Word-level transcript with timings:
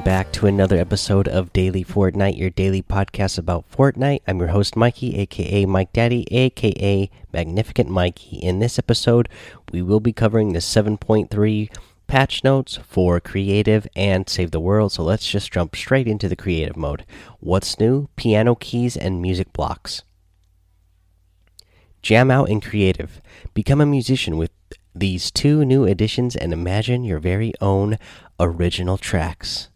Welcome 0.00 0.12
back 0.12 0.32
to 0.32 0.46
another 0.46 0.78
episode 0.78 1.28
of 1.28 1.52
Daily 1.52 1.84
Fortnite, 1.84 2.38
your 2.38 2.48
daily 2.48 2.80
podcast 2.80 3.36
about 3.36 3.70
Fortnite. 3.70 4.22
I'm 4.26 4.38
your 4.38 4.48
host, 4.48 4.74
Mikey, 4.74 5.18
aka 5.18 5.66
Mike 5.66 5.92
Daddy, 5.92 6.26
aka 6.30 7.10
Magnificent 7.34 7.90
Mikey. 7.90 8.38
In 8.38 8.60
this 8.60 8.78
episode, 8.78 9.28
we 9.72 9.82
will 9.82 10.00
be 10.00 10.14
covering 10.14 10.54
the 10.54 10.60
7.3 10.60 11.68
patch 12.06 12.42
notes 12.42 12.78
for 12.82 13.20
creative 13.20 13.86
and 13.94 14.26
save 14.26 14.52
the 14.52 14.58
world. 14.58 14.92
So 14.92 15.02
let's 15.02 15.30
just 15.30 15.52
jump 15.52 15.76
straight 15.76 16.08
into 16.08 16.30
the 16.30 16.34
creative 16.36 16.78
mode. 16.78 17.04
What's 17.40 17.78
new? 17.78 18.08
Piano 18.16 18.54
keys 18.54 18.96
and 18.96 19.20
music 19.20 19.52
blocks. 19.52 20.02
Jam 22.00 22.30
out 22.30 22.48
in 22.48 22.62
creative. 22.62 23.20
Become 23.52 23.82
a 23.82 23.86
musician 23.86 24.38
with 24.38 24.50
these 24.94 25.30
two 25.30 25.62
new 25.62 25.84
additions 25.84 26.36
and 26.36 26.54
imagine 26.54 27.04
your 27.04 27.18
very 27.18 27.52
own 27.60 27.98
original 28.38 28.96
tracks. 28.96 29.68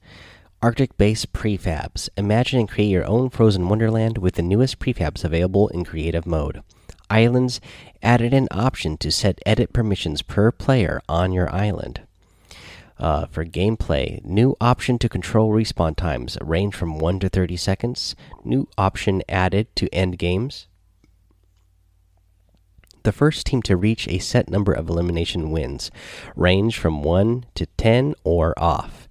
Arctic 0.64 0.96
Base 0.96 1.26
Prefabs. 1.26 2.08
Imagine 2.16 2.60
and 2.60 2.68
create 2.70 2.88
your 2.88 3.04
own 3.04 3.28
frozen 3.28 3.68
wonderland 3.68 4.16
with 4.16 4.36
the 4.36 4.42
newest 4.42 4.78
prefabs 4.78 5.22
available 5.22 5.68
in 5.68 5.84
creative 5.84 6.24
mode. 6.24 6.62
Islands 7.10 7.60
added 8.02 8.32
an 8.32 8.48
option 8.50 8.96
to 8.96 9.12
set 9.12 9.42
edit 9.44 9.74
permissions 9.74 10.22
per 10.22 10.50
player 10.50 11.02
on 11.06 11.32
your 11.34 11.54
island. 11.54 12.00
Uh, 12.98 13.26
for 13.26 13.44
gameplay, 13.44 14.24
new 14.24 14.56
option 14.58 14.98
to 15.00 15.06
control 15.06 15.52
respawn 15.52 15.94
times 15.96 16.38
range 16.40 16.74
from 16.74 16.98
1 16.98 17.20
to 17.20 17.28
30 17.28 17.58
seconds. 17.58 18.16
New 18.42 18.66
option 18.78 19.22
added 19.28 19.66
to 19.76 19.94
end 19.94 20.16
games. 20.16 20.66
The 23.02 23.12
first 23.12 23.44
team 23.44 23.60
to 23.64 23.76
reach 23.76 24.08
a 24.08 24.18
set 24.18 24.48
number 24.48 24.72
of 24.72 24.88
elimination 24.88 25.50
wins, 25.50 25.90
range 26.34 26.78
from 26.78 27.02
1 27.02 27.44
to 27.54 27.66
10 27.66 28.14
or 28.24 28.58
off. 28.58 29.03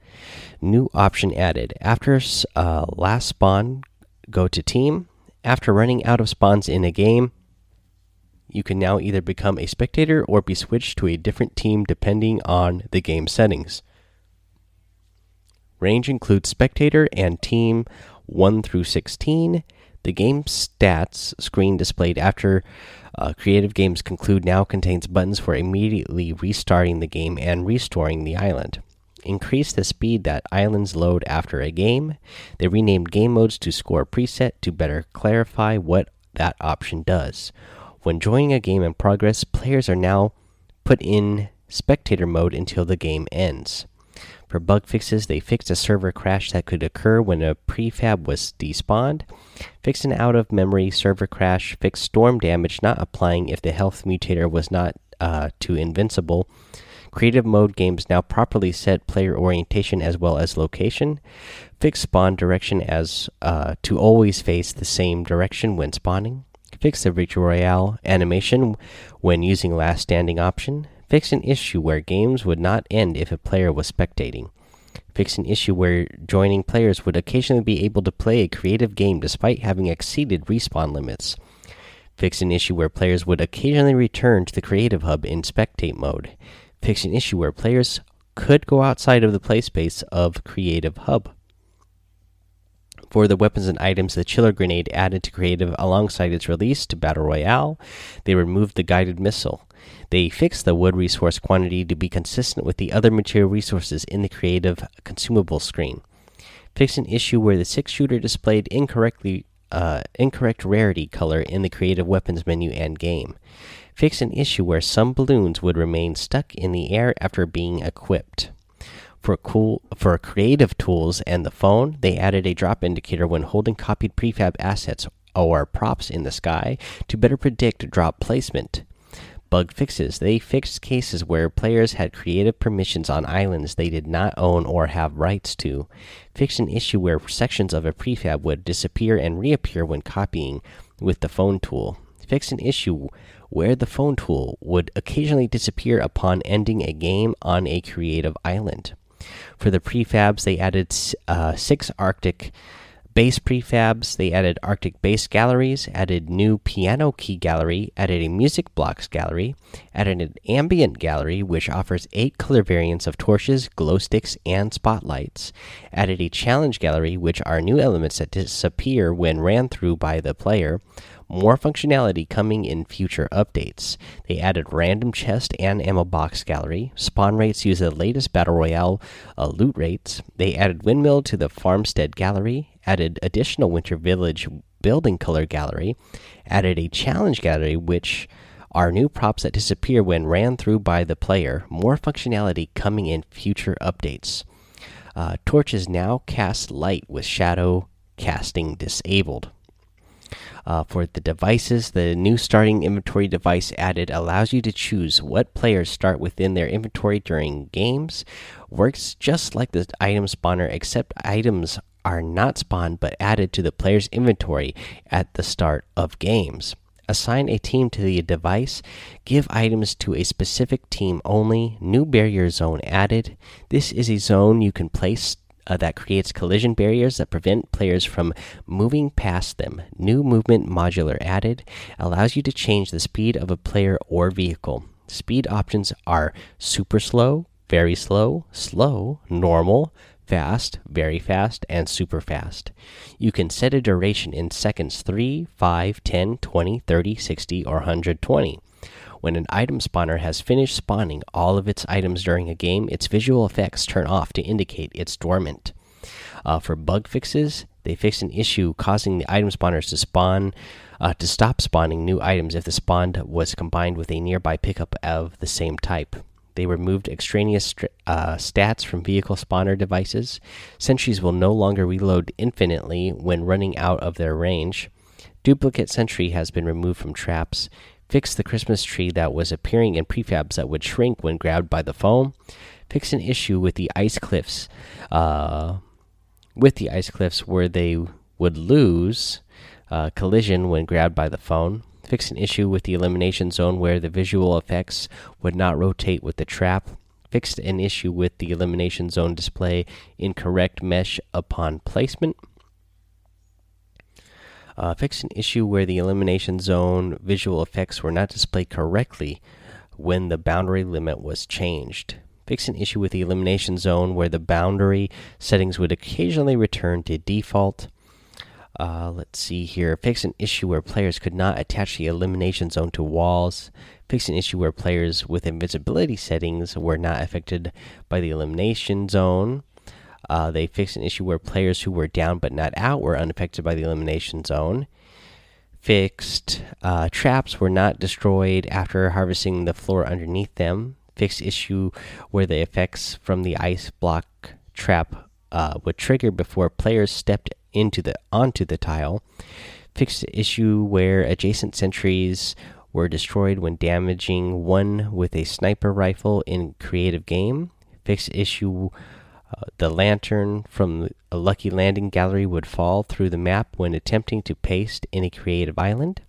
New 0.63 0.89
option 0.93 1.33
added. 1.33 1.73
After 1.81 2.21
uh, 2.55 2.85
last 2.95 3.27
spawn, 3.27 3.83
go 4.29 4.47
to 4.47 4.63
team. 4.63 5.09
After 5.43 5.73
running 5.73 6.05
out 6.05 6.21
of 6.21 6.29
spawns 6.29 6.69
in 6.69 6.85
a 6.85 6.91
game, 6.91 7.33
you 8.47 8.63
can 8.63 8.79
now 8.79 8.97
either 8.97 9.21
become 9.21 9.59
a 9.59 9.65
spectator 9.65 10.23
or 10.23 10.41
be 10.41 10.55
switched 10.55 10.97
to 10.99 11.07
a 11.07 11.17
different 11.17 11.57
team 11.57 11.83
depending 11.83 12.41
on 12.45 12.83
the 12.91 13.01
game 13.01 13.27
settings. 13.27 13.81
Range 15.81 16.07
includes 16.07 16.47
spectator 16.47 17.09
and 17.11 17.41
team 17.41 17.85
1 18.27 18.63
through 18.63 18.85
16. 18.85 19.65
The 20.03 20.13
game 20.13 20.43
stats 20.43 21.33
screen 21.41 21.75
displayed 21.75 22.17
after 22.17 22.63
uh, 23.17 23.33
Creative 23.37 23.73
Games 23.73 24.01
Conclude 24.01 24.45
now 24.45 24.63
contains 24.63 25.07
buttons 25.07 25.39
for 25.39 25.55
immediately 25.55 26.31
restarting 26.31 27.01
the 27.01 27.07
game 27.07 27.37
and 27.37 27.65
restoring 27.65 28.23
the 28.23 28.37
island. 28.37 28.81
Increase 29.25 29.71
the 29.71 29.83
speed 29.83 30.23
that 30.23 30.45
islands 30.51 30.95
load 30.95 31.23
after 31.27 31.61
a 31.61 31.71
game. 31.71 32.17
They 32.59 32.67
renamed 32.67 33.11
game 33.11 33.33
modes 33.33 33.57
to 33.59 33.71
score 33.71 34.05
preset 34.05 34.51
to 34.61 34.71
better 34.71 35.05
clarify 35.13 35.77
what 35.77 36.09
that 36.35 36.55
option 36.59 37.03
does. 37.03 37.51
When 38.01 38.19
joining 38.19 38.53
a 38.53 38.59
game 38.59 38.83
in 38.83 38.93
progress, 38.93 39.43
players 39.43 39.87
are 39.87 39.95
now 39.95 40.33
put 40.83 41.01
in 41.01 41.49
spectator 41.69 42.27
mode 42.27 42.53
until 42.53 42.85
the 42.85 42.97
game 42.97 43.27
ends. 43.31 43.85
For 44.47 44.59
bug 44.59 44.85
fixes, 44.85 45.25
they 45.25 45.39
fixed 45.39 45.71
a 45.71 45.75
server 45.75 46.11
crash 46.11 46.51
that 46.51 46.65
could 46.65 46.83
occur 46.83 47.21
when 47.21 47.41
a 47.41 47.55
prefab 47.55 48.27
was 48.27 48.53
despawned, 48.59 49.23
fixed 49.81 50.05
an 50.05 50.13
out 50.13 50.35
of 50.35 50.51
memory 50.51 50.91
server 50.91 51.25
crash, 51.25 51.75
fixed 51.79 52.03
storm 52.03 52.37
damage 52.37 52.81
not 52.83 53.01
applying 53.01 53.49
if 53.49 53.61
the 53.61 53.71
health 53.71 54.03
mutator 54.05 54.49
was 54.49 54.69
not 54.69 54.95
uh, 55.19 55.49
to 55.61 55.73
invincible. 55.73 56.47
Creative 57.13 57.45
mode 57.45 57.75
games 57.75 58.09
now 58.09 58.21
properly 58.21 58.71
set 58.71 59.05
player 59.05 59.37
orientation 59.37 60.01
as 60.01 60.17
well 60.17 60.39
as 60.39 60.57
location. 60.57 61.19
Fix 61.79 62.01
spawn 62.01 62.35
direction 62.35 62.81
as 62.81 63.29
uh, 63.39 63.75
to 63.83 63.99
always 63.99 64.41
face 64.41 64.73
the 64.73 64.83
same 64.83 65.23
direction 65.23 65.75
when 65.75 65.93
spawning. 65.93 66.43
Fix 66.81 67.03
the 67.03 67.11
victory 67.11 67.43
royale 67.43 67.99
animation 68.03 68.75
when 69.21 69.43
using 69.43 69.75
last 69.75 70.01
standing 70.01 70.39
option. 70.39 70.87
Fix 71.07 71.31
an 71.31 71.43
issue 71.43 71.79
where 71.79 71.99
games 71.99 72.45
would 72.45 72.59
not 72.59 72.87
end 72.89 73.15
if 73.15 73.31
a 73.31 73.37
player 73.37 73.71
was 73.71 73.91
spectating. 73.91 74.49
Fix 75.13 75.37
an 75.37 75.45
issue 75.45 75.75
where 75.75 76.07
joining 76.25 76.63
players 76.63 77.05
would 77.05 77.15
occasionally 77.15 77.63
be 77.63 77.85
able 77.85 78.01
to 78.01 78.11
play 78.11 78.39
a 78.41 78.47
creative 78.47 78.95
game 78.95 79.19
despite 79.19 79.59
having 79.59 79.85
exceeded 79.85 80.45
respawn 80.45 80.91
limits. 80.91 81.35
Fix 82.17 82.41
an 82.41 82.51
issue 82.51 82.73
where 82.73 82.89
players 82.89 83.27
would 83.27 83.39
occasionally 83.39 83.93
return 83.93 84.45
to 84.45 84.53
the 84.53 84.61
creative 84.61 85.03
hub 85.03 85.25
in 85.25 85.43
spectate 85.43 85.95
mode. 85.95 86.35
Fix 86.83 87.05
an 87.05 87.13
issue 87.13 87.37
where 87.37 87.53
players 87.53 88.01
could 88.35 88.67
go 88.67 88.81
outside 88.81 89.23
of 89.23 89.31
the 89.31 89.39
play 89.39 89.61
space 89.61 90.01
of 90.11 90.43
creative 90.43 90.97
hub. 90.97 91.29
For 93.09 93.25
the 93.25 93.37
weapons 93.37 93.69
and 93.69 93.79
items, 93.79 94.15
the 94.15 94.25
Chiller 94.25 94.51
Grenade 94.51 94.89
added 94.93 95.23
to 95.23 95.31
Creative 95.31 95.73
alongside 95.79 96.33
its 96.33 96.49
release 96.49 96.85
to 96.87 96.97
Battle 96.97 97.23
Royale. 97.23 97.79
They 98.25 98.35
removed 98.35 98.75
the 98.75 98.83
guided 98.83 99.17
missile. 99.17 99.65
They 100.09 100.27
fixed 100.27 100.65
the 100.65 100.75
wood 100.75 100.97
resource 100.97 101.39
quantity 101.39 101.85
to 101.85 101.95
be 101.95 102.09
consistent 102.09 102.65
with 102.65 102.75
the 102.75 102.91
other 102.91 103.11
material 103.11 103.49
resources 103.49 104.03
in 104.03 104.21
the 104.21 104.27
Creative 104.27 104.85
consumable 105.05 105.61
screen. 105.61 106.01
Fixed 106.75 106.97
an 106.97 107.05
issue 107.05 107.39
where 107.39 107.57
the 107.57 107.63
six 107.63 107.93
shooter 107.93 108.19
displayed 108.19 108.67
incorrectly 108.67 109.45
uh, 109.71 110.01
incorrect 110.19 110.65
rarity 110.65 111.07
color 111.07 111.39
in 111.39 111.61
the 111.61 111.69
Creative 111.69 112.05
weapons 112.05 112.45
menu 112.45 112.71
and 112.71 112.99
game. 112.99 113.37
Fixed 113.95 114.21
an 114.21 114.31
issue 114.31 114.63
where 114.63 114.81
some 114.81 115.13
balloons 115.13 115.61
would 115.61 115.77
remain 115.77 116.15
stuck 116.15 116.53
in 116.55 116.71
the 116.71 116.91
air 116.91 117.13
after 117.21 117.45
being 117.45 117.79
equipped. 117.79 118.51
For 119.19 119.37
cool 119.37 119.81
for 119.95 120.17
creative 120.17 120.77
tools 120.77 121.21
and 121.21 121.45
the 121.45 121.51
phone, 121.51 121.97
they 122.01 122.17
added 122.17 122.45
a 122.45 122.53
drop 122.53 122.83
indicator 122.83 123.25
when 123.25 123.43
holding 123.43 123.75
copied 123.75 124.15
prefab 124.15 124.55
assets 124.59 125.07
or 125.35 125.65
props 125.65 126.09
in 126.09 126.23
the 126.23 126.31
sky 126.31 126.77
to 127.07 127.17
better 127.17 127.37
predict 127.37 127.89
drop 127.89 128.19
placement. 128.19 128.83
Bug 129.49 129.71
fixes. 129.71 130.17
They 130.17 130.39
fixed 130.39 130.81
cases 130.81 131.23
where 131.23 131.47
players 131.47 131.93
had 131.93 132.11
creative 132.11 132.59
permissions 132.59 133.07
on 133.07 133.23
islands 133.25 133.75
they 133.75 133.89
did 133.89 134.07
not 134.07 134.33
own 134.35 134.65
or 134.65 134.87
have 134.87 135.19
rights 135.19 135.55
to. 135.57 135.87
Fixed 136.33 136.59
an 136.59 136.69
issue 136.69 136.99
where 136.99 137.19
sections 137.27 137.71
of 137.71 137.85
a 137.85 137.93
prefab 137.93 138.41
would 138.41 138.65
disappear 138.65 139.15
and 139.15 139.39
reappear 139.39 139.85
when 139.85 140.01
copying 140.01 140.61
with 140.99 141.19
the 141.19 141.29
phone 141.29 141.59
tool. 141.59 141.99
Fixed 142.27 142.51
an 142.51 142.59
issue 142.59 143.07
where 143.49 143.75
the 143.75 143.85
phone 143.85 144.15
tool 144.15 144.57
would 144.61 144.89
occasionally 144.95 145.47
disappear 145.47 145.99
upon 145.99 146.41
ending 146.43 146.81
a 146.81 146.93
game 146.93 147.35
on 147.41 147.67
a 147.67 147.81
creative 147.81 148.35
island. 148.43 148.95
For 149.57 149.69
the 149.69 149.79
prefabs, 149.79 150.43
they 150.43 150.57
added 150.57 150.93
uh, 151.27 151.55
six 151.55 151.91
Arctic 151.99 152.51
base 153.13 153.39
prefabs. 153.39 154.17
They 154.17 154.31
added 154.31 154.59
Arctic 154.63 155.01
base 155.01 155.27
galleries, 155.27 155.87
added 155.93 156.29
new 156.29 156.57
piano 156.57 157.11
key 157.11 157.37
gallery, 157.37 157.91
added 157.95 158.21
a 158.21 158.27
music 158.27 158.73
blocks 158.75 159.07
gallery, 159.07 159.55
added 159.93 160.21
an 160.21 160.33
ambient 160.47 160.99
gallery, 160.99 161.43
which 161.43 161.69
offers 161.69 162.07
eight 162.13 162.37
color 162.37 162.63
variants 162.63 163.07
of 163.07 163.17
torches, 163.17 163.69
glow 163.69 163.97
sticks, 163.97 164.37
and 164.45 164.73
spotlights, 164.73 165.53
added 165.91 166.19
a 166.21 166.29
challenge 166.29 166.79
gallery, 166.79 167.17
which 167.17 167.41
are 167.45 167.61
new 167.61 167.79
elements 167.79 168.17
that 168.17 168.31
disappear 168.31 169.13
when 169.13 169.39
ran 169.39 169.69
through 169.69 169.97
by 169.97 170.19
the 170.19 170.33
player. 170.33 170.81
More 171.27 171.57
functionality 171.57 172.27
coming 172.27 172.65
in 172.65 172.85
future 172.85 173.27
updates. 173.31 173.97
They 174.27 174.39
added 174.39 174.71
random 174.71 175.11
chest 175.11 175.53
and 175.59 175.85
ammo 175.85 176.03
box 176.03 176.43
gallery. 176.43 176.91
Spawn 176.95 177.35
rates 177.37 177.65
use 177.65 177.79
the 177.79 177.91
latest 177.91 178.33
battle 178.33 178.55
royale 178.55 179.01
uh, 179.37 179.47
loot 179.47 179.77
rates. 179.77 180.21
They 180.35 180.55
added 180.55 180.83
windmill 180.83 181.23
to 181.23 181.37
the 181.37 181.49
farmstead 181.49 182.15
gallery 182.15 182.69
added 182.85 183.19
additional 183.21 183.71
Winter 183.71 183.95
Village 183.95 184.47
building 184.81 185.17
color 185.17 185.45
gallery, 185.45 185.95
added 186.45 186.77
a 186.77 186.89
challenge 186.89 187.41
gallery, 187.41 187.75
which 187.75 188.27
are 188.71 188.91
new 188.91 189.07
props 189.07 189.43
that 189.43 189.53
disappear 189.53 190.03
when 190.03 190.25
ran 190.25 190.57
through 190.57 190.79
by 190.79 191.03
the 191.03 191.15
player. 191.15 191.65
More 191.69 191.97
functionality 191.97 192.69
coming 192.75 193.05
in 193.05 193.23
future 193.29 193.77
updates. 193.81 194.43
Uh, 195.15 195.35
torches 195.45 195.87
now 195.87 196.23
cast 196.25 196.71
light 196.71 197.05
with 197.07 197.25
shadow 197.25 197.87
casting 198.17 198.75
disabled. 198.75 199.49
Uh, 200.65 200.83
for 200.83 201.05
the 201.05 201.21
devices, 201.21 201.91
the 201.91 202.15
new 202.15 202.37
starting 202.37 202.83
inventory 202.83 203.27
device 203.27 203.73
added 203.77 204.09
allows 204.09 204.53
you 204.53 204.61
to 204.61 204.71
choose 204.71 205.21
what 205.21 205.53
players 205.53 205.89
start 205.89 206.19
within 206.19 206.53
their 206.53 206.67
inventory 206.67 207.19
during 207.19 207.67
games. 207.71 208.23
Works 208.69 209.15
just 209.15 209.55
like 209.55 209.71
the 209.71 209.85
item 209.99 210.25
spawner, 210.25 210.69
except 210.71 211.13
items 211.23 211.79
are 212.05 212.21
not 212.21 212.57
spawned 212.57 212.99
but 212.99 213.15
added 213.19 213.53
to 213.53 213.61
the 213.61 213.71
player's 213.71 214.07
inventory 214.11 214.75
at 215.09 215.33
the 215.35 215.43
start 215.43 215.85
of 215.95 216.19
games. 216.19 216.75
Assign 217.09 217.49
a 217.49 217.57
team 217.57 217.89
to 217.91 218.01
the 218.01 218.21
device. 218.21 218.81
Give 219.25 219.45
items 219.49 219.93
to 219.95 220.15
a 220.15 220.23
specific 220.23 220.89
team 220.89 221.21
only. 221.25 221.77
New 221.81 222.05
barrier 222.05 222.49
zone 222.49 222.79
added. 222.85 223.37
This 223.69 223.91
is 223.91 224.09
a 224.09 224.17
zone 224.17 224.61
you 224.61 224.71
can 224.71 224.87
place 224.87 225.35
uh, 225.67 225.77
that 225.77 225.95
creates 225.95 226.31
collision 226.31 226.73
barriers 226.73 227.17
that 227.17 227.29
prevent 227.29 227.71
players 227.71 228.05
from 228.05 228.33
moving 228.65 229.09
past 229.09 229.57
them. 229.57 229.81
New 229.97 230.23
movement 230.23 230.67
modular 230.67 231.17
added. 231.21 231.63
Allows 231.99 232.35
you 232.35 232.41
to 232.43 232.51
change 232.51 232.91
the 232.91 232.99
speed 232.99 233.35
of 233.37 233.51
a 233.51 233.57
player 233.57 233.97
or 234.07 234.31
vehicle. 234.31 234.85
Speed 235.07 235.47
options 235.49 235.93
are 236.07 236.33
super 236.57 236.99
slow, 236.99 237.45
very 237.69 237.95
slow, 237.95 238.45
slow, 238.51 239.19
normal, 239.29 239.93
fast, 240.25 240.79
very 240.87 241.19
fast, 241.19 241.65
and 241.69 241.87
super 241.89 242.21
fast. 242.21 242.71
You 243.19 243.31
can 243.31 243.49
set 243.49 243.73
a 243.73 243.81
duration 243.81 244.33
in 244.33 244.51
seconds 244.51 245.01
3, 245.01 245.47
5, 245.55 246.03
10, 246.03 246.37
20, 246.37 246.79
30, 246.79 247.15
60, 247.15 247.65
or 247.65 247.75
120. 247.75 248.59
When 249.23 249.37
an 249.37 249.45
item 249.47 249.79
spawner 249.79 250.19
has 250.19 250.41
finished 250.41 250.75
spawning 250.75 251.23
all 251.33 251.57
of 251.57 251.69
its 251.69 251.85
items 251.87 252.25
during 252.25 252.49
a 252.49 252.55
game, 252.55 252.89
its 252.91 253.07
visual 253.07 253.45
effects 253.45 253.85
turn 253.85 254.05
off 254.05 254.33
to 254.33 254.41
indicate 254.41 254.91
it's 254.93 255.15
dormant. 255.15 255.71
Uh, 256.43 256.59
for 256.59 256.75
bug 256.75 257.07
fixes, 257.07 257.65
they 257.83 257.95
fix 257.95 258.21
an 258.21 258.31
issue 258.31 258.73
causing 258.73 259.17
the 259.17 259.33
item 259.33 259.49
spawners 259.49 259.87
to 259.87 259.95
spawn 259.95 260.53
uh, 260.99 261.13
to 261.13 261.25
stop 261.25 261.61
spawning 261.61 262.03
new 262.03 262.19
items 262.19 262.53
if 262.53 262.65
the 262.65 262.71
spawn 262.73 263.13
was 263.23 263.55
combined 263.55 263.95
with 263.95 264.11
a 264.11 264.19
nearby 264.19 264.57
pickup 264.57 264.93
of 265.01 265.39
the 265.39 265.47
same 265.47 265.77
type. 265.77 266.17
They 266.55 266.65
removed 266.65 267.07
extraneous 267.07 267.73
uh, 268.05 268.35
stats 268.35 268.83
from 268.83 269.05
vehicle 269.05 269.37
spawner 269.37 269.77
devices. 269.77 270.41
Sentries 270.77 271.21
will 271.21 271.31
no 271.31 271.53
longer 271.53 271.85
reload 271.85 272.33
infinitely 272.37 273.11
when 273.11 273.45
running 273.45 273.77
out 273.77 274.01
of 274.01 274.15
their 274.15 274.35
range. 274.35 274.89
Duplicate 275.43 275.89
sentry 275.89 276.29
has 276.29 276.51
been 276.51 276.65
removed 276.65 276.99
from 276.99 277.13
traps. 277.13 277.69
Fix 278.13 278.35
the 278.35 278.43
Christmas 278.43 278.83
tree 278.83 279.09
that 279.09 279.33
was 279.33 279.51
appearing 279.51 279.95
in 279.95 280.05
prefabs 280.05 280.53
that 280.53 280.69
would 280.69 280.83
shrink 280.83 281.23
when 281.23 281.35
grabbed 281.35 281.67
by 281.67 281.81
the 281.81 281.95
phone. 281.95 282.33
Fix 282.87 283.11
an 283.11 283.19
issue 283.19 283.59
with 283.59 283.73
the 283.73 283.89
ice 283.95 284.19
cliffs. 284.19 284.69
Uh, 285.11 285.77
with 286.55 286.75
the 286.75 286.91
ice 286.91 287.09
cliffs 287.09 287.47
where 287.47 287.67
they 287.67 287.97
would 288.37 288.55
lose 288.55 289.39
uh, 289.89 290.11
collision 290.11 290.69
when 290.69 290.85
grabbed 290.85 291.15
by 291.15 291.27
the 291.27 291.39
phone. 291.39 291.81
Fix 292.03 292.29
an 292.29 292.37
issue 292.37 292.69
with 292.69 292.83
the 292.83 292.93
elimination 292.93 293.49
zone 293.49 293.79
where 293.79 293.99
the 293.99 294.09
visual 294.09 294.59
effects 294.59 295.09
would 295.41 295.55
not 295.55 295.75
rotate 295.75 296.21
with 296.21 296.35
the 296.35 296.45
trap. 296.45 296.91
Fixed 297.31 297.57
an 297.57 297.79
issue 297.79 298.11
with 298.11 298.37
the 298.37 298.51
elimination 298.51 299.09
zone 299.09 299.33
display 299.33 299.87
incorrect 300.19 300.83
mesh 300.83 301.19
upon 301.33 301.79
placement. 301.79 302.37
Uh, 304.77 304.93
fixed 304.93 305.23
an 305.23 305.29
issue 305.35 305.65
where 305.65 305.85
the 305.85 305.97
elimination 305.97 306.59
zone 306.59 307.17
visual 307.21 307.61
effects 307.61 308.01
were 308.01 308.11
not 308.11 308.29
displayed 308.29 308.69
correctly 308.69 309.41
when 309.97 310.29
the 310.29 310.37
boundary 310.37 310.83
limit 310.83 311.21
was 311.21 311.45
changed. 311.45 312.15
Fix 312.45 312.67
an 312.67 312.75
issue 312.75 312.99
with 312.99 313.11
the 313.11 313.21
elimination 313.21 313.77
zone 313.77 314.15
where 314.15 314.29
the 314.29 314.39
boundary 314.39 315.09
settings 315.39 315.79
would 315.79 315.91
occasionally 315.91 316.55
return 316.55 317.03
to 317.03 317.17
default. 317.17 317.87
Uh, 318.79 319.11
let's 319.11 319.39
see 319.39 319.65
here. 319.65 319.95
Fix 319.95 320.23
an 320.23 320.33
issue 320.39 320.67
where 320.67 320.81
players 320.81 321.19
could 321.19 321.33
not 321.33 321.59
attach 321.59 321.97
the 321.97 322.07
elimination 322.07 322.69
zone 322.69 322.89
to 322.91 323.03
walls. 323.03 323.71
Fix 324.09 324.27
an 324.27 324.35
issue 324.35 324.57
where 324.57 324.71
players 324.71 325.29
with 325.29 325.45
invisibility 325.45 326.15
settings 326.15 326.75
were 326.75 326.97
not 326.97 327.21
affected 327.21 327.71
by 328.09 328.19
the 328.19 328.31
elimination 328.31 329.07
zone. 329.07 329.63
Uh, 330.29 330.51
they 330.51 330.67
fixed 330.67 330.95
an 330.95 331.03
issue 331.03 331.23
where 331.23 331.39
players 331.39 331.81
who 331.81 331.91
were 331.91 332.07
down 332.07 332.39
but 332.39 332.51
not 332.51 332.73
out 332.77 333.01
were 333.01 333.17
unaffected 333.17 333.63
by 333.63 333.75
the 333.75 333.83
elimination 333.83 334.43
zone. 334.43 334.87
Fixed 335.79 336.63
uh, 336.81 337.09
traps 337.11 337.59
were 337.59 337.69
not 337.69 337.99
destroyed 337.99 338.67
after 338.71 339.09
harvesting 339.09 339.65
the 339.65 339.73
floor 339.73 340.05
underneath 340.07 340.55
them. 340.55 340.95
Fixed 341.15 341.41
issue 341.41 341.91
where 342.31 342.45
the 342.45 342.61
effects 342.61 343.15
from 343.21 343.43
the 343.43 343.57
ice 343.57 343.91
block 343.91 344.53
trap 344.73 345.29
uh, 345.51 345.77
would 345.83 345.97
trigger 345.97 346.31
before 346.31 346.69
players 346.69 347.11
stepped 347.11 347.53
into 347.73 348.01
the 348.01 348.15
onto 348.31 348.65
the 348.65 348.77
tile. 348.77 349.21
Fixed 349.93 350.25
issue 350.33 350.83
where 350.83 351.21
adjacent 351.21 351.75
sentries 351.75 352.55
were 352.93 353.07
destroyed 353.09 353.59
when 353.59 353.75
damaging 353.75 354.63
one 354.63 355.11
with 355.11 355.35
a 355.35 355.43
sniper 355.43 355.91
rifle 355.91 356.43
in 356.45 356.75
creative 356.79 357.25
game. 357.25 357.71
Fixed 358.05 358.29
issue 358.33 358.89
uh, 359.53 359.65
the 359.77 359.89
lantern 359.89 360.65
from 360.69 361.09
a 361.31 361.37
lucky 361.37 361.69
landing 361.69 362.09
gallery 362.09 362.45
would 362.45 362.65
fall 362.65 363.03
through 363.03 363.29
the 363.29 363.37
map 363.37 363.67
when 363.77 363.93
attempting 363.93 364.41
to 364.41 364.55
paste 364.55 365.05
in 365.11 365.23
a 365.23 365.29
creative 365.29 365.77
island. 365.77 366.21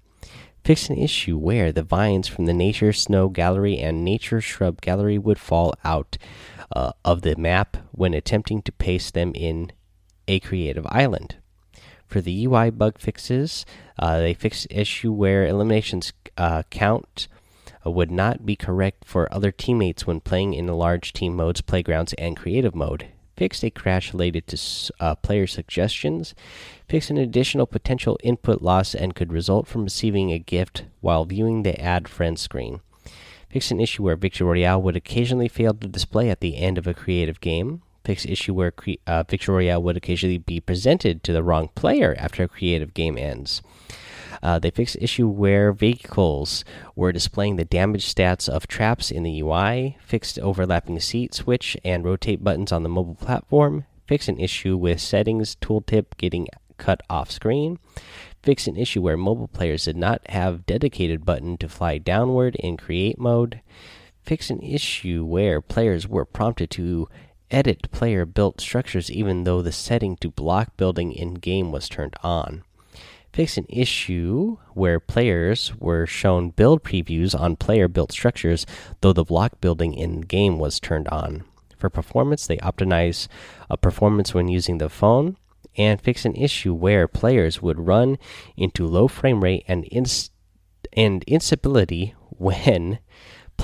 Fix 0.65 0.89
an 0.89 0.99
issue 0.99 1.37
where 1.37 1.73
the 1.73 1.83
vines 1.83 2.27
from 2.27 2.47
the 2.47 2.55
Nature 2.55 2.93
Snow 2.93 3.29
Gallery 3.29 3.79
and 3.79 4.05
Nature 4.05 4.41
Shrub 4.41 4.81
Gallery 4.81 5.19
would 5.19 5.39
fall 5.39 5.75
out 5.85 6.17
uh, 6.75 6.93
of 7.05 7.23
the 7.23 7.37
map 7.37 7.77
when 7.93 8.15
attempting 8.15 8.63
to 8.63 8.73
paste 8.73 9.15
them 9.15 9.33
in 9.35 9.73
a 10.27 10.41
creative 10.41 10.87
island. 10.89 11.37
For 12.07 12.21
the 12.21 12.47
UI 12.47 12.71
bug 12.71 12.99
fixes, 12.99 13.67
uh, 13.99 14.19
they 14.19 14.35
fixed 14.35 14.67
issue 14.71 15.13
where 15.13 15.47
eliminations 15.47 16.13
uh, 16.37 16.63
count 16.71 17.29
uh, 17.87 17.91
would 17.91 18.11
not 18.11 18.47
be 18.47 18.57
correct 18.57 19.05
for 19.05 19.33
other 19.33 19.51
teammates 19.51 20.07
when 20.07 20.21
playing 20.21 20.55
in 20.55 20.67
the 20.67 20.75
large 20.75 21.13
team 21.13 21.37
modes, 21.37 21.61
playgrounds, 21.61 22.13
and 22.15 22.37
creative 22.37 22.75
mode. 22.75 23.09
Fixed 23.37 23.65
a 23.65 23.71
crash 23.71 24.13
related 24.13 24.47
to 24.49 24.93
uh, 25.01 25.15
player 25.17 25.47
suggestions. 25.47 26.35
Fixed 26.89 27.11
an 27.11 27.19
additional 27.19 27.67
potential 27.67 28.19
input 28.23 28.63
loss 28.63 28.95
and 28.95 29.15
could 29.15 29.33
result 29.33 29.67
from 29.67 29.85
receiving 29.85 30.31
a 30.31 30.39
gift 30.39 30.85
while 31.01 31.25
viewing 31.25 31.63
the 31.63 31.81
add 31.81 32.09
friend 32.09 32.39
screen. 32.39 32.81
Fixed 33.49 33.71
an 33.71 33.81
issue 33.81 34.03
where 34.03 34.17
Victory 34.17 34.47
Royale 34.47 34.83
would 34.83 34.97
occasionally 34.97 35.49
fail 35.49 35.75
to 35.75 35.89
display 35.89 36.31
at 36.31 36.41
the 36.41 36.57
end 36.57 36.79
of 36.79 36.87
a 36.87 36.95
creative 36.95 37.41
game 37.41 37.83
fix 38.05 38.27
issue 38.27 38.55
where 38.55 38.73
uh, 39.07 39.25
Victory 39.29 39.55
Royale 39.55 39.83
would 39.83 39.97
occasionally 39.97 40.39
be 40.39 40.61
presented 40.61 41.23
to 41.25 41.33
the 41.33 41.43
wrong 41.43 41.71
player 41.75 42.15
after 42.19 42.43
a 42.43 42.49
creative 42.49 42.95
game 42.95 43.17
ends. 43.17 43.63
Uh, 44.45 44.59
they 44.59 44.71
fixed 44.71 44.99
issue 45.01 45.27
where 45.27 45.73
vehicles 45.73 46.67
were 46.95 47.13
displaying 47.13 47.57
the 47.57 47.65
damage 47.65 48.15
stats 48.15 48.47
of 48.47 48.67
traps 48.67 49.11
in 49.11 49.23
the 49.23 49.41
UI, 49.41 49.97
fixed 50.05 50.39
overlapping 50.39 51.01
seat 51.01 51.33
switch 51.33 51.79
and 51.83 52.05
rotate 52.05 52.45
buttons 52.45 52.71
on 52.71 52.83
the 52.83 52.89
mobile 52.91 53.15
platform, 53.15 53.87
fixed 54.07 54.29
an 54.29 54.39
issue 54.39 54.77
with 54.77 55.01
settings 55.01 55.57
tooltip 55.57 56.19
getting 56.19 56.47
cut 56.77 57.01
off 57.09 57.31
screen, 57.31 57.79
fixed 58.43 58.69
an 58.69 58.77
issue 58.77 59.01
where 59.01 59.17
mobile 59.17 59.49
players 59.49 59.87
did 59.87 59.97
not 59.97 60.21
have 60.29 60.67
dedicated 60.67 61.25
button 61.25 61.57
to 61.57 61.67
fly 61.67 61.97
downward 61.97 62.55
in 62.57 62.77
create 62.77 63.19
mode, 63.19 63.63
fixed 64.23 64.51
an 64.51 64.61
issue 64.61 65.25
where 65.25 65.63
players 65.63 66.07
were 66.07 66.27
prompted 66.27 66.71
to 66.71 67.09
edit 67.51 67.91
player 67.91 68.27
built 68.27 68.61
structures 68.61 69.11
even 69.11 69.45
though 69.45 69.63
the 69.63 69.73
setting 69.73 70.17
to 70.17 70.31
block 70.31 70.77
building 70.77 71.13
in 71.13 71.33
game 71.33 71.73
was 71.73 71.89
turned 71.89 72.15
on. 72.23 72.63
Fix 73.35 73.57
an 73.57 73.67
issue 73.69 74.59
where 74.75 75.01
players 75.01 75.75
were 75.81 76.07
shown 76.07 76.51
build 76.51 76.85
previews 76.85 77.35
on 77.35 77.57
player 77.57 77.89
built 77.89 78.13
structures 78.13 78.65
though 79.01 79.13
the 79.13 79.25
block 79.25 79.61
building 79.61 79.93
in 79.93 80.21
game 80.21 80.57
was 80.57 80.79
turned 80.79 81.09
on. 81.09 81.43
For 81.77 81.91
performance, 81.91 82.47
they 82.47 82.59
optimize 82.59 83.27
a 83.69 83.77
performance 83.77 84.35
when 84.35 84.47
using 84.47 84.79
the 84.79 84.89
phone 84.89 85.37
and 85.77 86.01
fix 86.01 86.25
an 86.25 86.37
issue 86.37 86.73
where 86.73 87.09
players 87.09 87.61
would 87.61 87.89
run 87.89 88.19
into 88.57 88.87
low 88.87 89.09
frame 89.09 89.43
rate 89.43 89.65
and, 89.67 89.85
inst 89.87 90.31
and 90.93 91.25
instability 91.25 92.15
when 92.39 93.01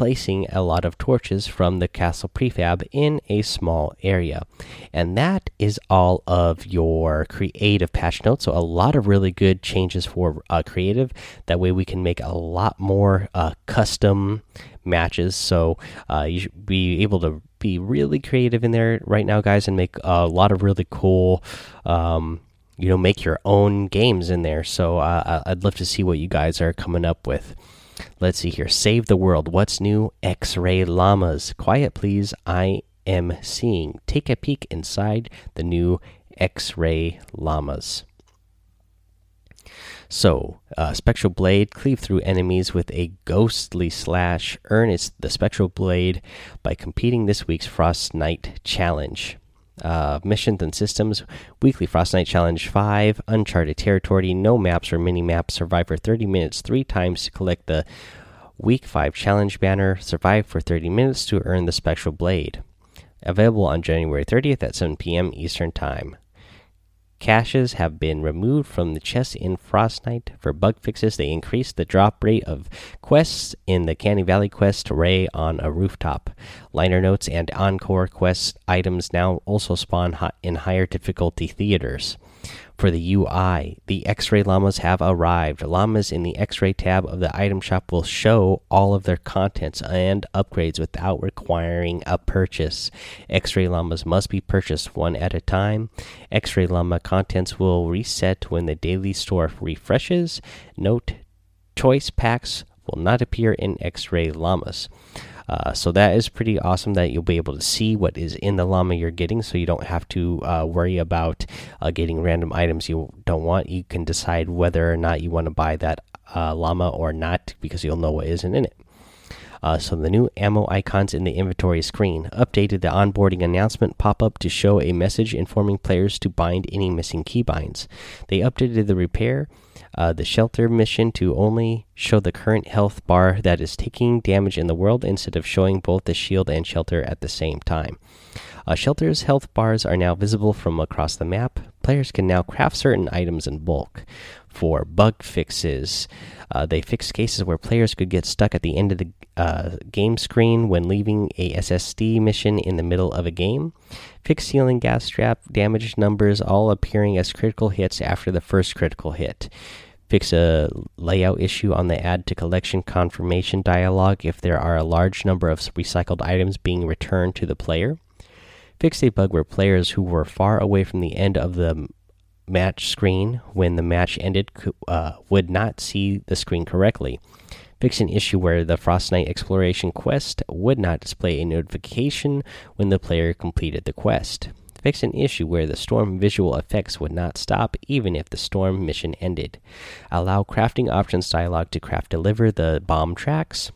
placing 0.00 0.47
a 0.47 0.62
lot 0.62 0.87
of 0.87 0.97
torches 0.97 1.47
from 1.47 1.78
the 1.78 1.87
castle 1.87 2.30
prefab 2.33 2.83
in 2.90 3.21
a 3.28 3.42
small 3.42 3.92
area. 4.02 4.47
And 4.95 5.14
that 5.19 5.50
is 5.59 5.78
all 5.90 6.23
of 6.26 6.64
your 6.64 7.26
creative 7.26 7.92
patch 7.92 8.25
notes. 8.25 8.47
So, 8.47 8.52
a 8.52 8.64
lot 8.64 8.97
of 8.97 9.07
really 9.07 9.30
good 9.30 9.61
changes 9.61 10.07
for 10.07 10.42
uh, 10.49 10.62
creative. 10.64 11.12
That 11.45 11.61
way, 11.61 11.71
we 11.71 11.85
can 11.85 12.02
make 12.02 12.19
a 12.19 12.35
lot 12.35 12.80
more 12.80 13.28
uh, 13.35 13.52
custom 13.66 14.40
matches. 14.87 15.37
So, 15.37 15.76
uh, 16.09 16.23
you 16.23 16.40
should 16.40 16.64
be 16.64 17.02
able 17.02 17.21
to 17.21 17.42
be 17.59 17.78
really 17.78 18.21
creative 18.21 18.64
in 18.64 18.71
there 18.71 19.02
right 19.04 19.26
now, 19.26 19.42
guys, 19.42 19.69
and 19.69 19.76
make 19.76 19.97
a 20.02 20.26
lot 20.26 20.50
of 20.50 20.62
really 20.62 20.87
cool. 20.88 21.45
Um, 21.85 22.40
you 22.78 22.88
know, 22.88 22.97
make 22.97 23.23
your 23.23 23.38
own 23.45 23.87
games 23.88 24.30
in 24.30 24.40
there. 24.40 24.64
So, 24.64 24.97
uh, 24.97 25.42
I'd 25.45 25.62
love 25.62 25.75
to 25.75 25.85
see 25.85 26.02
what 26.02 26.19
you 26.19 26.26
guys 26.26 26.62
are 26.62 26.73
coming 26.73 27.04
up 27.04 27.26
with. 27.26 27.54
Let's 28.21 28.38
see 28.38 28.50
here. 28.50 28.69
Save 28.69 29.07
the 29.07 29.16
world. 29.16 29.52
What's 29.52 29.80
new? 29.80 30.12
X 30.23 30.57
ray 30.57 30.85
llamas. 30.85 31.54
Quiet, 31.57 31.95
please. 31.95 32.35
I 32.47 32.83
am 33.07 33.37
seeing. 33.42 33.99
Take 34.07 34.28
a 34.28 34.37
peek 34.37 34.66
inside 34.71 35.30
the 35.54 35.62
new 35.62 36.00
X 36.37 36.76
ray 36.76 37.21
llamas. 37.33 38.04
So, 40.09 40.61
uh, 40.76 40.92
Spectral 40.92 41.33
Blade 41.33 41.71
cleave 41.73 42.00
through 42.00 42.21
enemies 42.21 42.75
with 42.75 42.90
a 42.90 43.12
ghostly 43.25 43.90
slash. 43.90 44.59
Earn 44.64 44.90
its, 44.90 45.12
the 45.21 45.30
Spectral 45.30 45.69
Blade 45.69 46.21
by 46.62 46.75
competing 46.75 47.26
this 47.26 47.47
week's 47.47 47.66
Frost 47.66 48.12
Night 48.12 48.61
Challenge 48.64 49.38
uh, 49.82 50.20
missions 50.25 50.62
and 50.62 50.75
systems 50.75 51.25
weekly 51.62 51.87
frost 51.87 52.14
night 52.14 52.26
challenge 52.26 52.68
5 52.68 53.20
uncharted 53.28 53.76
territory 53.76 54.34
no 54.34 54.58
maps 54.58 54.92
or 54.92 54.99
mini 54.99 55.22
maps 55.22 55.54
survive 55.54 55.88
for 55.88 55.96
30 55.96 56.26
minutes 56.26 56.60
three 56.60 56.84
times 56.84 57.25
to 57.25 57.30
collect 57.30 57.66
the 57.66 57.84
week 58.58 58.84
5 58.84 59.14
challenge 59.14 59.60
banner 59.60 59.96
survive 59.96 60.46
for 60.46 60.60
30 60.60 60.88
minutes 60.88 61.25
to 61.26 61.42
earn 61.44 61.66
the 61.66 61.72
spectral 61.72 62.12
blade. 62.12 62.62
Available 63.22 63.64
on 63.64 63.82
january 63.82 64.25
30th 64.25 64.62
at 64.62 64.75
7 64.75 64.96
p.m 64.96 65.30
eastern 65.34 65.72
time 65.72 66.16
caches 67.20 67.74
have 67.74 68.00
been 68.00 68.22
removed 68.22 68.66
from 68.66 68.94
the 68.94 69.00
chests 69.00 69.36
in 69.36 69.56
Frostnight. 69.56 70.30
For 70.40 70.52
bug 70.52 70.80
fixes, 70.80 71.16
they 71.16 71.30
increased 71.30 71.76
the 71.76 71.84
drop 71.84 72.24
rate 72.24 72.42
of 72.44 72.68
quests 73.02 73.54
in 73.66 73.86
the 73.86 73.94
Canny 73.94 74.22
Valley 74.22 74.48
quest 74.48 74.90
array 74.90 75.28
on 75.32 75.60
a 75.60 75.70
rooftop. 75.70 76.30
Liner 76.72 77.00
notes 77.00 77.28
and 77.28 77.50
encore 77.52 78.08
quest 78.08 78.58
items 78.66 79.12
now 79.12 79.42
also 79.44 79.74
spawn 79.76 80.18
in 80.42 80.56
higher 80.56 80.86
difficulty 80.86 81.46
theaters. 81.46 82.16
For 82.76 82.90
the 82.90 83.14
UI, 83.14 83.78
the 83.87 84.06
X 84.06 84.32
ray 84.32 84.42
llamas 84.42 84.78
have 84.78 85.02
arrived. 85.02 85.62
Llamas 85.62 86.11
in 86.11 86.23
the 86.23 86.37
X 86.38 86.62
ray 86.62 86.73
tab 86.73 87.04
of 87.04 87.20
the 87.20 87.30
item 87.38 87.61
shop 87.61 87.92
will 87.92 88.02
show 88.02 88.62
all 88.70 88.94
of 88.94 89.02
their 89.02 89.18
contents 89.18 89.82
and 89.82 90.25
upgrades 90.35 90.80
without 90.80 91.23
requiring 91.23 92.02
a 92.06 92.16
purchase. 92.16 92.90
X 93.28 93.54
ray 93.54 93.68
llamas 93.68 94.06
must 94.06 94.30
be 94.30 94.40
purchased 94.40 94.97
one 94.97 95.14
at 95.14 95.35
a 95.35 95.42
time. 95.42 95.90
X 96.32 96.56
ray 96.56 96.66
llama 96.66 97.00
contents 97.00 97.59
will 97.59 97.90
reset 97.90 98.50
when 98.50 98.64
the 98.64 98.75
daily 98.75 99.12
store 99.12 99.50
refreshes. 99.61 100.40
Note 100.76 101.16
choice 101.76 102.09
packs 102.09 102.64
will 102.87 103.02
not 103.02 103.20
appear 103.20 103.52
in 103.52 103.76
X 103.82 104.11
ray 104.11 104.30
llamas. 104.30 104.88
Uh, 105.50 105.73
so 105.73 105.90
that 105.90 106.14
is 106.14 106.28
pretty 106.28 106.61
awesome 106.61 106.95
that 106.95 107.11
you'll 107.11 107.25
be 107.25 107.37
able 107.37 107.57
to 107.57 107.61
see 107.61 107.97
what 107.97 108.16
is 108.16 108.37
in 108.37 108.54
the 108.54 108.64
llama 108.64 108.95
you're 108.95 109.11
getting, 109.11 109.42
so 109.42 109.59
you 109.59 109.66
don't 109.66 109.83
have 109.83 110.07
to 110.07 110.40
uh, 110.45 110.64
worry 110.64 110.97
about 110.97 111.45
uh, 111.80 111.90
getting 111.90 112.23
random 112.23 112.52
items 112.52 112.88
you 112.88 113.12
don't 113.26 113.42
want. 113.42 113.69
You 113.69 113.83
can 113.83 114.04
decide 114.04 114.49
whether 114.49 114.92
or 114.92 114.97
not 114.97 115.23
you 115.23 115.30
want 115.30 115.47
to 115.47 115.50
buy 115.50 115.75
that 115.78 116.04
uh, 116.37 116.54
llama 116.54 116.88
or 116.88 117.12
not 117.12 117.54
because 117.61 117.83
you'll 117.83 117.97
know 117.97 118.12
what 118.12 118.28
isn't 118.28 118.54
in 118.54 118.64
it. 118.64 118.76
Uh, 119.62 119.79
so 119.79 119.97
the 119.97 120.11
new 120.11 120.29
ammo 120.37 120.67
icons 120.69 121.14
in 121.14 121.25
the 121.25 121.33
inventory 121.33 121.83
screen 121.83 122.29
updated 122.33 122.81
the 122.81 122.88
onboarding 122.88 123.43
announcement 123.43 123.99
pop-up 123.99 124.38
to 124.38 124.49
show 124.49 124.81
a 124.81 124.93
message 124.93 125.35
informing 125.35 125.79
players 125.79 126.19
to 126.19 126.29
bind 126.29 126.67
any 126.73 126.90
missing 126.90 127.25
keybinds. 127.25 127.87
They 128.29 128.38
updated 128.38 128.87
the 128.87 128.97
repair 128.97 129.49
uh, 129.97 130.12
the 130.12 130.25
shelter 130.25 130.69
mission 130.69 131.12
to 131.12 131.37
only 131.37 131.87
show 131.95 132.21
the 132.21 132.33
current 132.33 132.69
health 132.69 133.05
bar 133.07 133.40
that 133.43 133.61
is 133.61 133.76
taking 133.76 134.21
damage 134.21 134.57
in 134.57 134.67
the 134.67 134.75
world 134.75 135.05
instead 135.05 135.37
of 135.37 135.47
showing 135.47 135.81
both 135.81 136.05
the 136.05 136.14
shield 136.14 136.49
and 136.49 136.67
shelter 136.67 137.02
at 137.02 137.21
the 137.21 137.29
same 137.29 137.61
time. 137.61 137.99
Uh, 138.67 138.75
shelter's 138.75 139.23
health 139.23 139.52
bars 139.52 139.85
are 139.85 139.97
now 139.97 140.14
visible 140.14 140.52
from 140.52 140.79
across 140.79 141.17
the 141.17 141.25
map. 141.25 141.59
Players 141.83 142.12
can 142.12 142.26
now 142.26 142.43
craft 142.43 142.76
certain 142.76 143.09
items 143.11 143.47
in 143.47 143.59
bulk. 143.59 144.05
For 144.50 144.85
bug 144.85 145.23
fixes, 145.23 146.09
uh, 146.50 146.66
they 146.66 146.83
fixed 146.83 147.14
cases 147.14 147.45
where 147.45 147.57
players 147.57 147.95
could 147.95 148.11
get 148.11 148.26
stuck 148.26 148.54
at 148.54 148.62
the 148.62 148.76
end 148.76 148.92
of 148.92 148.99
the 148.99 149.12
uh, 149.37 149.76
game 149.90 150.16
screen 150.16 150.69
when 150.69 150.88
leaving 150.88 151.30
a 151.38 151.54
SSD 151.54 152.21
mission 152.21 152.59
in 152.59 152.76
the 152.76 152.83
middle 152.83 153.12
of 153.12 153.25
a 153.25 153.30
game. 153.30 153.73
Fixed 154.25 154.49
ceiling 154.49 154.78
gas 154.78 155.09
trap 155.09 155.40
damage 155.50 155.97
numbers 155.97 156.40
all 156.40 156.71
appearing 156.71 157.16
as 157.16 157.33
critical 157.33 157.71
hits 157.71 158.00
after 158.00 158.30
the 158.30 158.40
first 158.40 158.75
critical 158.75 159.12
hit. 159.12 159.49
Fix 160.09 160.33
a 160.33 160.69
layout 160.97 161.40
issue 161.40 161.73
on 161.73 161.87
the 161.87 162.04
add 162.04 162.26
to 162.26 162.35
collection 162.35 162.83
confirmation 162.83 163.62
dialog 163.62 164.26
if 164.26 164.40
there 164.40 164.59
are 164.59 164.76
a 164.76 164.83
large 164.83 165.25
number 165.25 165.49
of 165.49 165.61
recycled 165.75 166.21
items 166.21 166.57
being 166.57 166.85
returned 166.85 167.37
to 167.37 167.47
the 167.47 167.54
player. 167.54 167.97
Fix 168.80 169.02
a 169.04 169.11
bug 169.11 169.33
where 169.33 169.45
players 169.45 169.90
who 169.90 170.02
were 170.02 170.25
far 170.25 170.59
away 170.59 170.83
from 170.83 171.00
the 171.00 171.14
end 171.14 171.38
of 171.38 171.54
the 171.54 171.88
match 172.50 172.88
screen 172.88 173.40
when 173.52 173.76
the 173.76 173.83
match 173.83 174.19
ended 174.21 174.50
uh, 174.88 175.12
would 175.28 175.49
not 175.49 175.80
see 175.80 176.23
the 176.26 176.37
screen 176.37 176.64
correctly. 176.64 177.21
Fix 177.80 178.00
an 178.00 178.11
issue 178.11 178.38
where 178.38 178.64
the 178.64 178.76
Frostnight 178.76 179.28
Exploration 179.28 179.90
quest 179.90 180.42
would 180.50 180.78
not 180.78 181.00
display 181.00 181.40
a 181.40 181.47
notification 181.47 182.42
when 182.76 182.90
the 182.90 182.99
player 182.99 183.33
completed 183.33 183.85
the 183.85 183.92
quest. 183.92 184.50
Fix 184.83 185.02
an 185.02 185.12
issue 185.12 185.47
where 185.47 185.66
the 185.66 185.76
storm 185.76 186.19
visual 186.19 186.57
effects 186.57 187.00
would 187.00 187.12
not 187.12 187.38
stop 187.38 187.76
even 187.87 188.16
if 188.16 188.28
the 188.28 188.37
storm 188.37 188.85
mission 188.85 189.14
ended. 189.14 189.59
Allow 190.11 190.42
crafting 190.42 190.90
options 190.90 191.30
dialog 191.30 191.71
to 191.71 191.80
craft 191.80 192.11
deliver 192.11 192.50
the 192.50 192.83
bomb 192.87 193.14
tracks. 193.14 193.73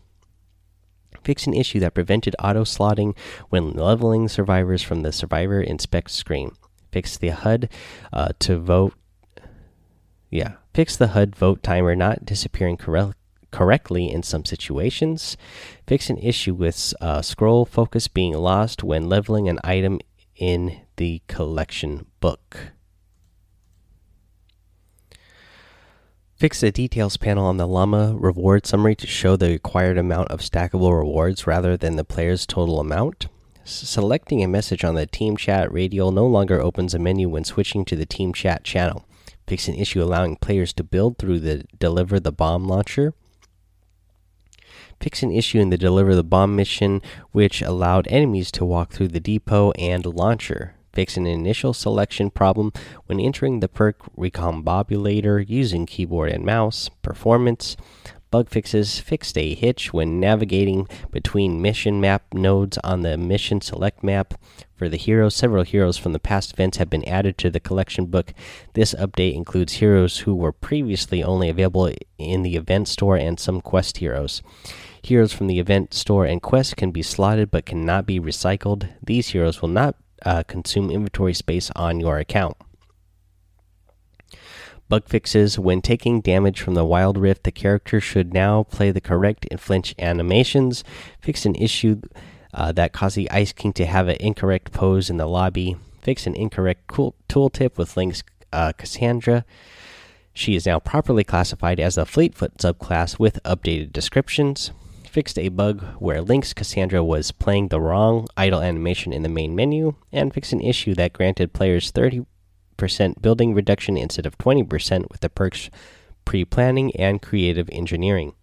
Fix 1.22 1.46
an 1.46 1.54
issue 1.54 1.80
that 1.80 1.94
prevented 1.94 2.36
auto 2.38 2.64
slotting 2.64 3.16
when 3.48 3.72
leveling 3.72 4.28
survivors 4.28 4.82
from 4.82 5.00
the 5.00 5.12
survivor 5.12 5.60
inspect 5.62 6.10
screen 6.10 6.52
fix 6.94 7.18
the 7.18 7.30
HUD 7.30 7.68
uh, 8.12 8.28
to 8.38 8.56
vote. 8.56 8.94
Yeah, 10.30 10.52
fix 10.72 10.96
the 10.96 11.08
HUD 11.08 11.34
vote 11.34 11.60
timer 11.60 11.96
not 11.96 12.24
disappearing 12.24 12.76
correct 12.76 13.16
correctly 13.50 14.10
in 14.10 14.22
some 14.22 14.44
situations. 14.44 15.36
Fix 15.86 16.08
an 16.08 16.18
issue 16.18 16.54
with 16.54 16.94
uh, 17.00 17.20
scroll 17.20 17.64
focus 17.64 18.06
being 18.06 18.34
lost 18.34 18.84
when 18.84 19.08
leveling 19.08 19.48
an 19.48 19.58
item 19.64 19.98
in 20.36 20.82
the 20.96 21.20
collection 21.26 22.06
book. 22.20 22.72
Fix 26.36 26.60
the 26.60 26.70
details 26.70 27.16
panel 27.16 27.46
on 27.46 27.56
the 27.56 27.66
Llama 27.66 28.16
reward 28.16 28.66
summary 28.66 28.94
to 28.96 29.06
show 29.06 29.36
the 29.36 29.48
required 29.48 29.98
amount 29.98 30.30
of 30.30 30.40
stackable 30.40 30.96
rewards 30.96 31.46
rather 31.46 31.76
than 31.76 31.96
the 31.96 32.04
player's 32.04 32.46
total 32.46 32.78
amount. 32.78 33.28
Selecting 33.66 34.44
a 34.44 34.48
message 34.48 34.84
on 34.84 34.94
the 34.94 35.06
Team 35.06 35.38
Chat 35.38 35.72
radial 35.72 36.12
no 36.12 36.26
longer 36.26 36.60
opens 36.60 36.92
a 36.92 36.98
menu 36.98 37.30
when 37.30 37.44
switching 37.44 37.86
to 37.86 37.96
the 37.96 38.04
Team 38.04 38.34
Chat 38.34 38.62
channel. 38.62 39.06
Fix 39.46 39.68
an 39.68 39.74
issue 39.74 40.02
allowing 40.02 40.36
players 40.36 40.74
to 40.74 40.84
build 40.84 41.16
through 41.16 41.40
the 41.40 41.64
Deliver 41.78 42.20
the 42.20 42.30
Bomb 42.30 42.66
launcher. 42.68 43.14
Fix 45.00 45.22
an 45.22 45.30
issue 45.30 45.60
in 45.60 45.70
the 45.70 45.78
Deliver 45.78 46.14
the 46.14 46.22
Bomb 46.22 46.54
mission, 46.54 47.00
which 47.32 47.62
allowed 47.62 48.06
enemies 48.08 48.52
to 48.52 48.66
walk 48.66 48.92
through 48.92 49.08
the 49.08 49.20
depot 49.20 49.70
and 49.72 50.04
launcher. 50.04 50.74
Fix 50.92 51.16
an 51.16 51.26
initial 51.26 51.72
selection 51.72 52.30
problem 52.30 52.70
when 53.06 53.18
entering 53.18 53.60
the 53.60 53.68
perk 53.68 54.14
Recombobulator 54.14 55.42
using 55.48 55.86
keyboard 55.86 56.30
and 56.30 56.44
mouse. 56.44 56.90
Performance 57.02 57.78
bug 58.34 58.50
fixes 58.50 58.98
fixed 58.98 59.38
a 59.38 59.54
hitch 59.54 59.92
when 59.92 60.18
navigating 60.18 60.88
between 61.12 61.62
mission 61.62 62.00
map 62.00 62.24
nodes 62.34 62.76
on 62.78 63.02
the 63.02 63.16
mission 63.16 63.60
select 63.60 64.02
map. 64.02 64.34
For 64.74 64.88
the 64.88 64.96
heroes, 64.96 65.36
several 65.36 65.62
heroes 65.62 65.96
from 65.96 66.12
the 66.12 66.18
past 66.18 66.52
events 66.52 66.78
have 66.78 66.90
been 66.90 67.08
added 67.08 67.38
to 67.38 67.48
the 67.48 67.60
collection 67.60 68.06
book. 68.06 68.34
This 68.72 68.92
update 68.94 69.36
includes 69.36 69.74
heroes 69.74 70.18
who 70.18 70.34
were 70.34 70.50
previously 70.50 71.22
only 71.22 71.48
available 71.48 71.92
in 72.18 72.42
the 72.42 72.56
event 72.56 72.88
store 72.88 73.16
and 73.16 73.38
some 73.38 73.60
quest 73.60 73.98
heroes. 73.98 74.42
Heroes 75.00 75.32
from 75.32 75.46
the 75.46 75.60
event 75.60 75.94
store 75.94 76.26
and 76.26 76.42
quest 76.42 76.76
can 76.76 76.90
be 76.90 77.02
slotted 77.02 77.52
but 77.52 77.66
cannot 77.66 78.04
be 78.04 78.18
recycled. 78.18 78.88
These 79.00 79.28
heroes 79.28 79.62
will 79.62 79.68
not 79.68 79.94
uh, 80.26 80.42
consume 80.42 80.90
inventory 80.90 81.34
space 81.34 81.70
on 81.76 82.00
your 82.00 82.18
account. 82.18 82.56
Bug 84.88 85.06
fixes 85.06 85.58
when 85.58 85.80
taking 85.80 86.20
damage 86.20 86.60
from 86.60 86.74
the 86.74 86.84
Wild 86.84 87.16
Rift, 87.16 87.44
the 87.44 87.52
character 87.52 88.00
should 88.00 88.34
now 88.34 88.64
play 88.64 88.90
the 88.90 89.00
correct 89.00 89.46
and 89.50 89.60
flinch 89.60 89.94
animations. 89.98 90.84
Fix 91.20 91.46
an 91.46 91.54
issue 91.54 92.02
uh, 92.52 92.70
that 92.72 92.92
caused 92.92 93.16
the 93.16 93.30
Ice 93.30 93.52
King 93.52 93.72
to 93.74 93.86
have 93.86 94.08
an 94.08 94.16
incorrect 94.20 94.72
pose 94.72 95.08
in 95.08 95.16
the 95.16 95.26
lobby. 95.26 95.76
Fix 96.02 96.26
an 96.26 96.34
incorrect 96.34 96.86
cool 96.86 97.14
tooltip 97.28 97.78
with 97.78 97.96
Lynx 97.96 98.22
uh, 98.52 98.72
Cassandra. 98.76 99.44
She 100.34 100.54
is 100.54 100.66
now 100.66 100.80
properly 100.80 101.24
classified 101.24 101.80
as 101.80 101.96
a 101.96 102.04
Fleetfoot 102.04 102.58
subclass 102.58 103.18
with 103.18 103.42
updated 103.44 103.92
descriptions. 103.92 104.70
Fixed 105.08 105.38
a 105.38 105.48
bug 105.48 105.82
where 105.98 106.20
Lynx 106.20 106.52
Cassandra 106.52 107.02
was 107.02 107.30
playing 107.30 107.68
the 107.68 107.80
wrong 107.80 108.26
idle 108.36 108.60
animation 108.60 109.12
in 109.12 109.22
the 109.22 109.28
main 109.28 109.54
menu, 109.54 109.94
and 110.12 110.34
fixed 110.34 110.52
an 110.52 110.60
issue 110.60 110.92
that 110.94 111.12
granted 111.12 111.52
players 111.52 111.92
30 111.92 112.26
percent 112.76 113.22
building 113.22 113.54
reduction 113.54 113.96
instead 113.96 114.26
of 114.26 114.38
20% 114.38 115.10
with 115.10 115.20
the 115.20 115.28
perks 115.28 115.70
pre 116.24 116.44
planning 116.44 116.94
and 116.96 117.22
creative 117.22 117.68
engineering. 117.70 118.34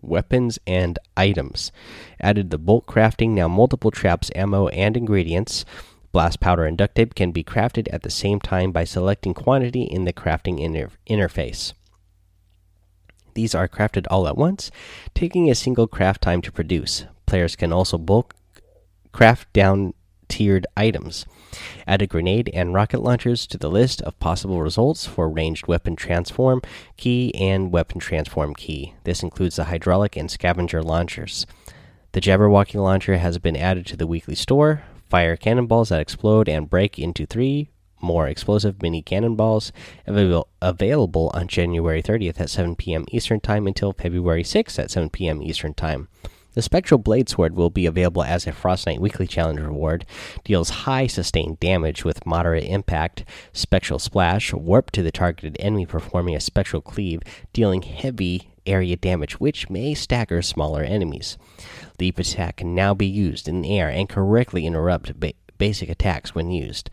Weapons 0.00 0.58
and 0.66 0.98
items. 1.16 1.72
Added 2.20 2.50
the 2.50 2.58
bolt 2.58 2.86
crafting, 2.86 3.30
now 3.30 3.48
multiple 3.48 3.90
traps, 3.90 4.30
ammo, 4.34 4.68
and 4.68 4.96
ingredients. 4.96 5.64
Blast 6.12 6.40
powder 6.40 6.64
and 6.64 6.78
duct 6.78 6.94
tape 6.94 7.14
can 7.14 7.32
be 7.32 7.44
crafted 7.44 7.88
at 7.92 8.02
the 8.02 8.10
same 8.10 8.40
time 8.40 8.72
by 8.72 8.84
selecting 8.84 9.34
quantity 9.34 9.82
in 9.82 10.04
the 10.04 10.12
crafting 10.12 10.60
inter 10.60 10.90
interface. 11.08 11.74
These 13.34 13.54
are 13.54 13.68
crafted 13.68 14.06
all 14.10 14.26
at 14.26 14.36
once, 14.36 14.70
taking 15.14 15.50
a 15.50 15.54
single 15.54 15.86
craft 15.86 16.22
time 16.22 16.42
to 16.42 16.52
produce. 16.52 17.04
Players 17.26 17.56
can 17.56 17.72
also 17.72 17.98
bulk 17.98 18.34
craft 19.12 19.52
down 19.52 19.94
tiered 20.28 20.66
items. 20.76 21.26
Add 21.86 22.02
a 22.02 22.06
grenade 22.06 22.50
and 22.52 22.74
rocket 22.74 23.02
launchers 23.02 23.46
to 23.48 23.58
the 23.58 23.70
list 23.70 24.02
of 24.02 24.18
possible 24.20 24.60
results 24.60 25.06
for 25.06 25.28
ranged 25.28 25.66
weapon 25.66 25.96
transform 25.96 26.62
key 26.96 27.34
and 27.34 27.72
weapon 27.72 27.98
transform 27.98 28.54
key. 28.54 28.94
This 29.04 29.22
includes 29.22 29.56
the 29.56 29.64
hydraulic 29.64 30.16
and 30.16 30.30
scavenger 30.30 30.82
launchers. 30.82 31.46
The 32.12 32.20
Jabberwocky 32.20 32.82
launcher 32.82 33.18
has 33.18 33.38
been 33.38 33.56
added 33.56 33.86
to 33.86 33.96
the 33.96 34.06
weekly 34.06 34.34
store. 34.34 34.82
Fire 35.08 35.36
cannonballs 35.36 35.88
that 35.88 36.00
explode 36.00 36.48
and 36.48 36.68
break 36.68 36.98
into 36.98 37.26
three 37.26 37.70
more 38.00 38.28
explosive 38.28 38.80
mini 38.82 39.02
cannonballs 39.02 39.72
available, 40.06 41.30
on 41.34 41.48
January 41.48 42.02
30th 42.02 42.40
at 42.40 42.50
7 42.50 42.76
p.m. 42.76 43.04
Eastern 43.10 43.40
Time 43.40 43.66
until 43.66 43.92
February 43.92 44.42
6th 44.42 44.78
at 44.78 44.90
7 44.90 45.10
p.m. 45.10 45.42
Eastern 45.42 45.74
Time. 45.74 46.08
The 46.58 46.62
Spectral 46.62 46.98
Blade 46.98 47.28
Sword 47.28 47.54
will 47.54 47.70
be 47.70 47.86
available 47.86 48.24
as 48.24 48.44
a 48.44 48.50
Frostnight 48.50 48.98
Weekly 48.98 49.28
Challenge 49.28 49.60
reward. 49.60 50.04
Deals 50.42 50.70
high 50.70 51.06
sustained 51.06 51.60
damage 51.60 52.04
with 52.04 52.26
moderate 52.26 52.64
impact. 52.64 53.24
Spectral 53.52 54.00
Splash, 54.00 54.52
warp 54.52 54.90
to 54.90 55.04
the 55.04 55.12
targeted 55.12 55.56
enemy 55.60 55.86
performing 55.86 56.34
a 56.34 56.40
spectral 56.40 56.82
cleave, 56.82 57.22
dealing 57.52 57.82
heavy 57.82 58.50
area 58.66 58.96
damage, 58.96 59.38
which 59.38 59.70
may 59.70 59.94
stagger 59.94 60.42
smaller 60.42 60.82
enemies. 60.82 61.38
Leap 62.00 62.18
attack 62.18 62.56
can 62.56 62.74
now 62.74 62.92
be 62.92 63.06
used 63.06 63.46
in 63.46 63.62
the 63.62 63.78
air 63.78 63.88
and 63.88 64.08
correctly 64.08 64.66
interrupt 64.66 65.20
ba 65.20 65.34
basic 65.58 65.88
attacks 65.88 66.34
when 66.34 66.50
used. 66.50 66.90